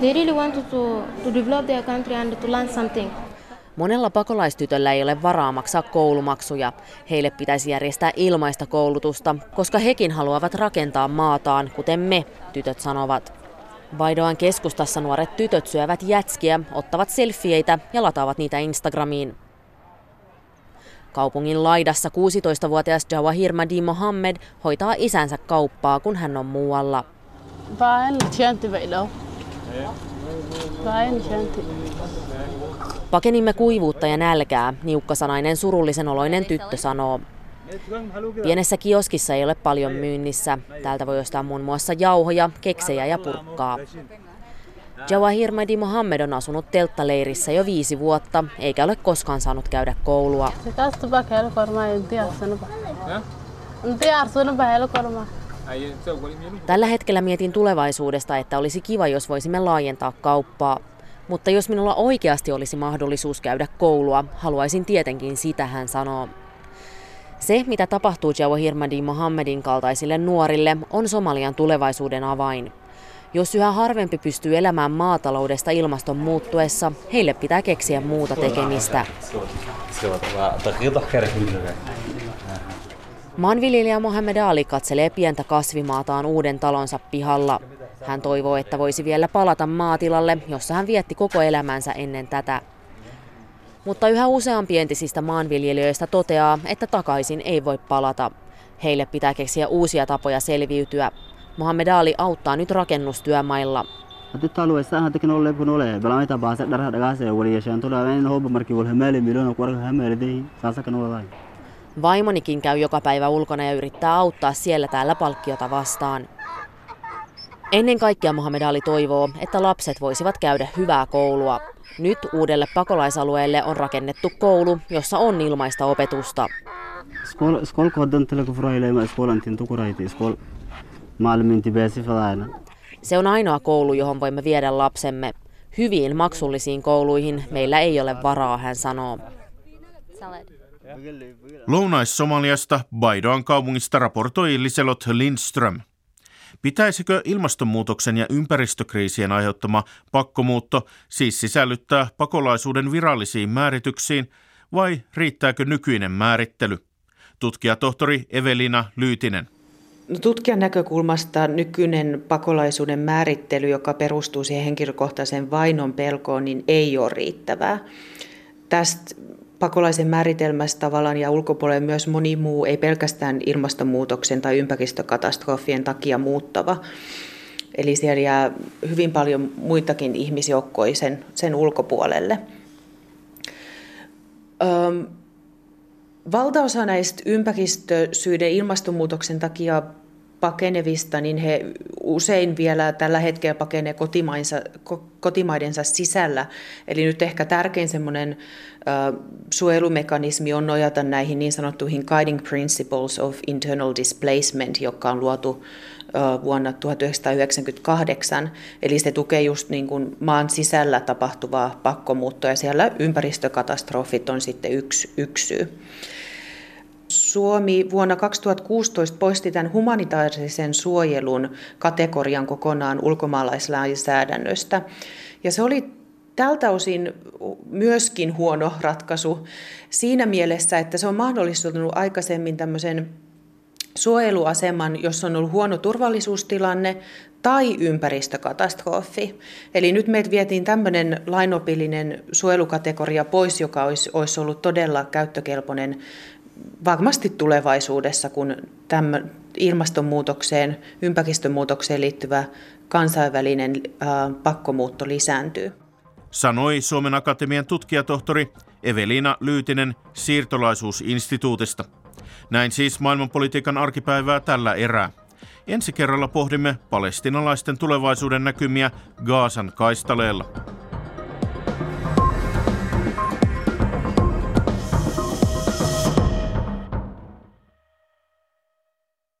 They 0.00 0.12
really 0.12 0.32
want 0.32 0.54
to, 0.70 1.02
to 1.24 1.34
develop 1.34 1.66
their 1.66 1.82
country 1.82 2.14
and 2.14 2.40
to 2.40 2.48
learn 2.48 2.68
something. 2.68 3.10
Monella 3.76 4.10
pakolaistytöllä 4.10 4.92
ei 4.92 5.02
ole 5.02 5.22
varaa 5.22 5.52
maksaa 5.52 5.82
koulumaksuja. 5.82 6.72
Heille 7.10 7.30
pitäisi 7.30 7.70
järjestää 7.70 8.12
ilmaista 8.16 8.66
koulutusta, 8.66 9.36
koska 9.54 9.78
hekin 9.78 10.10
haluavat 10.10 10.54
rakentaa 10.54 11.08
maataan, 11.08 11.70
kuten 11.76 12.00
me, 12.00 12.24
tytöt 12.52 12.80
sanovat. 12.80 13.32
Vaidoan 13.98 14.36
keskustassa 14.36 15.00
nuoret 15.00 15.36
tytöt 15.36 15.66
syövät 15.66 16.02
jätskiä, 16.02 16.60
ottavat 16.72 17.10
selfieitä 17.10 17.78
ja 17.92 18.02
lataavat 18.02 18.38
niitä 18.38 18.58
Instagramiin. 18.58 19.36
Kaupungin 21.12 21.62
laidassa 21.62 22.08
16-vuotias 22.08 23.06
Jawahir 23.12 23.52
Madi 23.52 23.80
Mohammed 23.80 24.36
hoitaa 24.64 24.94
isänsä 24.98 25.38
kauppaa, 25.38 26.00
kun 26.00 26.16
hän 26.16 26.36
on 26.36 26.46
muualla. 26.46 27.04
Pakenimme 33.10 33.52
kuivuutta 33.52 34.06
ja 34.06 34.16
nälkää, 34.16 34.74
niukkasanainen 34.82 35.56
surullisen 35.56 36.08
oloinen 36.08 36.44
tyttö 36.44 36.76
sanoo. 36.76 37.20
Pienessä 38.42 38.76
kioskissa 38.76 39.34
ei 39.34 39.44
ole 39.44 39.54
paljon 39.54 39.92
myynnissä. 39.92 40.58
Täältä 40.82 41.06
voi 41.06 41.18
ostaa 41.18 41.42
muun 41.42 41.60
muassa 41.60 41.92
jauhoja, 41.92 42.50
keksejä 42.60 43.06
ja 43.06 43.18
purkkaa. 43.18 43.78
Jawahir 45.10 45.52
Madi 45.52 45.76
Mohammed 45.76 46.20
on 46.20 46.32
asunut 46.32 46.70
telttaleirissä 46.70 47.52
jo 47.52 47.66
viisi 47.66 47.98
vuotta, 47.98 48.44
eikä 48.58 48.84
ole 48.84 48.96
koskaan 48.96 49.40
saanut 49.40 49.68
käydä 49.68 49.94
koulua. 50.04 50.52
Tällä 56.66 56.86
hetkellä 56.86 57.20
mietin 57.20 57.52
tulevaisuudesta, 57.52 58.36
että 58.36 58.58
olisi 58.58 58.80
kiva, 58.80 59.06
jos 59.06 59.28
voisimme 59.28 59.60
laajentaa 59.60 60.12
kauppaa. 60.20 60.78
Mutta 61.28 61.50
jos 61.50 61.68
minulla 61.68 61.94
oikeasti 61.94 62.52
olisi 62.52 62.76
mahdollisuus 62.76 63.40
käydä 63.40 63.66
koulua, 63.78 64.24
haluaisin 64.34 64.84
tietenkin 64.84 65.36
sitä, 65.36 65.66
hän 65.66 65.88
sanoo. 65.88 66.28
Se, 67.40 67.64
mitä 67.66 67.86
tapahtuu 67.86 68.32
Jawahir 68.38 68.74
Madi 68.74 69.02
Mohammedin 69.02 69.62
kaltaisille 69.62 70.18
nuorille, 70.18 70.76
on 70.90 71.08
Somalian 71.08 71.54
tulevaisuuden 71.54 72.24
avain. 72.24 72.72
Jos 73.34 73.54
yhä 73.54 73.72
harvempi 73.72 74.18
pystyy 74.18 74.56
elämään 74.56 74.90
maataloudesta 74.90 75.70
ilmaston 75.70 76.16
muuttuessa, 76.16 76.92
heille 77.12 77.34
pitää 77.34 77.62
keksiä 77.62 78.00
muuta 78.00 78.36
tekemistä. 78.36 79.06
Maanviljelijä 83.36 84.00
Mohamed 84.00 84.36
Ali 84.36 84.64
katselee 84.64 85.10
pientä 85.10 85.44
kasvimaataan 85.44 86.26
uuden 86.26 86.58
talonsa 86.58 86.98
pihalla. 87.10 87.60
Hän 88.06 88.22
toivoo, 88.22 88.56
että 88.56 88.78
voisi 88.78 89.04
vielä 89.04 89.28
palata 89.28 89.66
maatilalle, 89.66 90.38
jossa 90.48 90.74
hän 90.74 90.86
vietti 90.86 91.14
koko 91.14 91.42
elämänsä 91.42 91.92
ennen 91.92 92.28
tätä. 92.28 92.60
Mutta 93.84 94.08
yhä 94.08 94.26
useampi 94.26 94.78
entisistä 94.78 95.22
maanviljelijöistä 95.22 96.06
toteaa, 96.06 96.58
että 96.66 96.86
takaisin 96.86 97.42
ei 97.44 97.64
voi 97.64 97.78
palata. 97.78 98.30
Heille 98.84 99.06
pitää 99.06 99.34
keksiä 99.34 99.68
uusia 99.68 100.06
tapoja 100.06 100.40
selviytyä. 100.40 101.10
Mohamed 101.56 101.88
Ali 101.88 102.14
auttaa 102.18 102.56
nyt 102.56 102.70
rakennustyömailla. 102.70 103.84
Vaimonikin 112.02 112.62
käy 112.62 112.78
joka 112.78 113.00
päivä 113.00 113.28
ulkona 113.28 113.64
ja 113.64 113.72
yrittää 113.72 114.14
auttaa 114.14 114.52
siellä 114.52 114.88
täällä 114.88 115.14
palkkiota 115.14 115.70
vastaan. 115.70 116.28
Ennen 117.72 117.98
kaikkea 117.98 118.32
Mohamed 118.32 118.62
Ali 118.62 118.80
toivoo, 118.80 119.28
että 119.40 119.62
lapset 119.62 120.00
voisivat 120.00 120.38
käydä 120.38 120.68
hyvää 120.76 121.06
koulua. 121.06 121.60
Nyt 121.98 122.18
uudelle 122.32 122.66
pakolaisalueelle 122.74 123.64
on 123.64 123.76
rakennettu 123.76 124.30
koulu, 124.38 124.78
jossa 124.90 125.18
on 125.18 125.40
ilmaista 125.40 125.86
opetusta. 125.86 126.46
Se 133.02 133.18
on 133.18 133.26
ainoa 133.26 133.60
koulu, 133.60 133.92
johon 133.92 134.20
voimme 134.20 134.44
viedä 134.44 134.78
lapsemme. 134.78 135.32
Hyviin 135.78 136.16
maksullisiin 136.16 136.82
kouluihin 136.82 137.44
meillä 137.50 137.80
ei 137.80 138.00
ole 138.00 138.16
varaa, 138.22 138.58
hän 138.58 138.76
sanoo. 138.76 139.18
Lounais-Somaliasta 141.66 142.80
Baidoan 142.98 143.44
kaupungista 143.44 143.98
raportoi 143.98 144.62
Liselot 144.62 145.04
Lindström. 145.12 145.80
Pitäisikö 146.62 147.22
ilmastonmuutoksen 147.24 148.16
ja 148.16 148.26
ympäristökriisien 148.30 149.32
aiheuttama 149.32 149.84
pakkomuutto 150.12 150.86
siis 151.08 151.40
sisällyttää 151.40 152.06
pakolaisuuden 152.16 152.92
virallisiin 152.92 153.50
määrityksiin 153.50 154.30
vai 154.72 155.00
riittääkö 155.14 155.64
nykyinen 155.64 156.10
määrittely? 156.10 156.78
Tutkija 157.38 157.76
tohtori 157.76 158.26
Evelina 158.30 158.84
Lyytinen. 158.96 159.48
No, 160.08 160.18
tutkijan 160.18 160.58
näkökulmasta 160.58 161.48
nykyinen 161.48 162.24
pakolaisuuden 162.28 162.98
määrittely, 162.98 163.68
joka 163.68 163.94
perustuu 163.94 164.44
siihen 164.44 164.64
henkilökohtaiseen 164.64 165.50
vainon 165.50 165.92
pelkoon, 165.92 166.44
niin 166.44 166.64
ei 166.68 166.98
ole 166.98 167.10
riittävää. 167.12 167.78
Tästä 168.68 169.14
pakolaisen 169.62 170.06
määritelmästä 170.06 170.80
tavallaan 170.80 171.16
ja 171.16 171.30
ulkopuolella 171.30 171.86
myös 171.86 172.08
moni 172.08 172.36
muu, 172.36 172.64
ei 172.64 172.76
pelkästään 172.76 173.40
ilmastonmuutoksen 173.46 174.40
tai 174.40 174.58
ympäristökatastrofien 174.58 175.84
takia 175.84 176.18
muuttava. 176.18 176.80
Eli 177.74 177.96
siellä 177.96 178.20
jää 178.20 178.52
hyvin 178.90 179.12
paljon 179.12 179.50
muitakin 179.56 180.16
ihmisjoukkoja 180.16 180.94
sen, 180.94 181.24
sen 181.34 181.54
ulkopuolelle. 181.54 182.38
Öm, 184.62 185.06
valtaosa 186.32 186.86
näistä 186.86 187.22
ympäristösyiden 187.26 188.50
ilmastonmuutoksen 188.50 189.38
takia 189.38 189.82
pakenevista, 190.42 191.20
niin 191.20 191.36
he 191.36 191.64
usein 192.02 192.56
vielä 192.56 192.92
tällä 192.92 193.18
hetkellä 193.18 193.54
pakenee 193.54 193.94
kotimaidensa 195.20 195.82
sisällä. 195.82 196.46
Eli 196.88 197.04
nyt 197.04 197.22
ehkä 197.22 197.44
tärkein 197.44 197.88
semmoinen 197.88 198.36
suojelumekanismi 199.50 200.52
on 200.52 200.66
nojata 200.66 201.02
näihin 201.02 201.38
niin 201.38 201.52
sanottuihin 201.52 202.04
Guiding 202.06 202.42
Principles 202.48 203.18
of 203.18 203.38
Internal 203.46 203.92
Displacement, 203.96 204.80
joka 204.80 205.10
on 205.10 205.20
luotu 205.20 205.64
vuonna 206.44 206.72
1998. 206.72 208.50
Eli 208.82 208.98
se 208.98 209.12
tukee 209.12 209.42
just 209.42 209.68
niin 209.68 209.86
kuin 209.86 210.16
maan 210.20 210.50
sisällä 210.50 211.00
tapahtuvaa 211.00 211.80
pakkomuuttoa 211.82 212.50
ja 212.50 212.56
siellä 212.56 212.90
ympäristökatastrofit 212.98 214.28
on 214.28 214.40
sitten 214.40 214.72
yksi, 214.72 215.10
yksi 215.16 215.46
syy. 215.46 215.78
Suomi 217.32 217.86
vuonna 217.90 218.16
2016 218.16 219.16
poisti 219.18 219.52
tämän 219.52 219.72
humanitaarisen 219.72 220.74
suojelun 220.74 221.50
kategorian 221.78 222.46
kokonaan 222.46 222.98
ulkomaalaislainsäädännöstä. 223.02 224.82
Ja 225.44 225.52
se 225.52 225.62
oli 225.62 225.84
tältä 226.36 226.70
osin 226.70 227.12
myöskin 227.70 228.36
huono 228.36 228.72
ratkaisu 228.80 229.46
siinä 229.90 230.26
mielessä, 230.26 230.78
että 230.78 230.98
se 230.98 231.06
on 231.06 231.14
mahdollistunut 231.14 231.92
aikaisemmin 231.94 232.56
tämmöisen 232.56 233.08
suojeluaseman, 233.94 235.02
jos 235.02 235.24
on 235.24 235.36
ollut 235.36 235.52
huono 235.52 235.78
turvallisuustilanne 235.78 236.96
tai 237.42 237.76
ympäristökatastrofi. 237.80 239.38
Eli 239.74 239.92
nyt 239.92 240.06
meiltä 240.06 240.30
vietiin 240.30 240.64
tämmöinen 240.64 241.20
lainopillinen 241.26 242.24
suojelukategoria 242.32 243.24
pois, 243.24 243.60
joka 243.60 243.84
olisi, 243.84 244.10
olisi 244.12 244.40
ollut 244.40 244.62
todella 244.62 245.04
käyttökelpoinen 245.04 245.98
varmasti 246.84 247.28
tulevaisuudessa, 247.30 248.30
kun 248.30 248.56
tämän 248.88 249.30
ilmastonmuutokseen, 249.56 250.76
ympäristömuutokseen 251.02 252.00
liittyvä 252.00 252.44
kansainvälinen 252.88 253.72
pakkomuutto 254.42 255.08
lisääntyy. 255.08 255.72
Sanoi 256.30 256.80
Suomen 256.80 257.14
Akatemian 257.14 257.66
tutkijatohtori 257.66 258.52
Evelina 258.82 259.36
Lyytinen 259.40 259.94
siirtolaisuusinstituutista. 260.12 261.84
Näin 262.50 262.72
siis 262.72 263.00
maailmanpolitiikan 263.00 263.78
arkipäivää 263.78 264.40
tällä 264.40 264.74
erää. 264.74 265.10
Ensi 265.66 265.92
kerralla 265.92 266.28
pohdimme 266.28 266.78
palestinalaisten 266.90 267.78
tulevaisuuden 267.78 268.44
näkymiä 268.44 268.90
Gaasan 269.24 269.72
kaistaleella. 269.74 270.52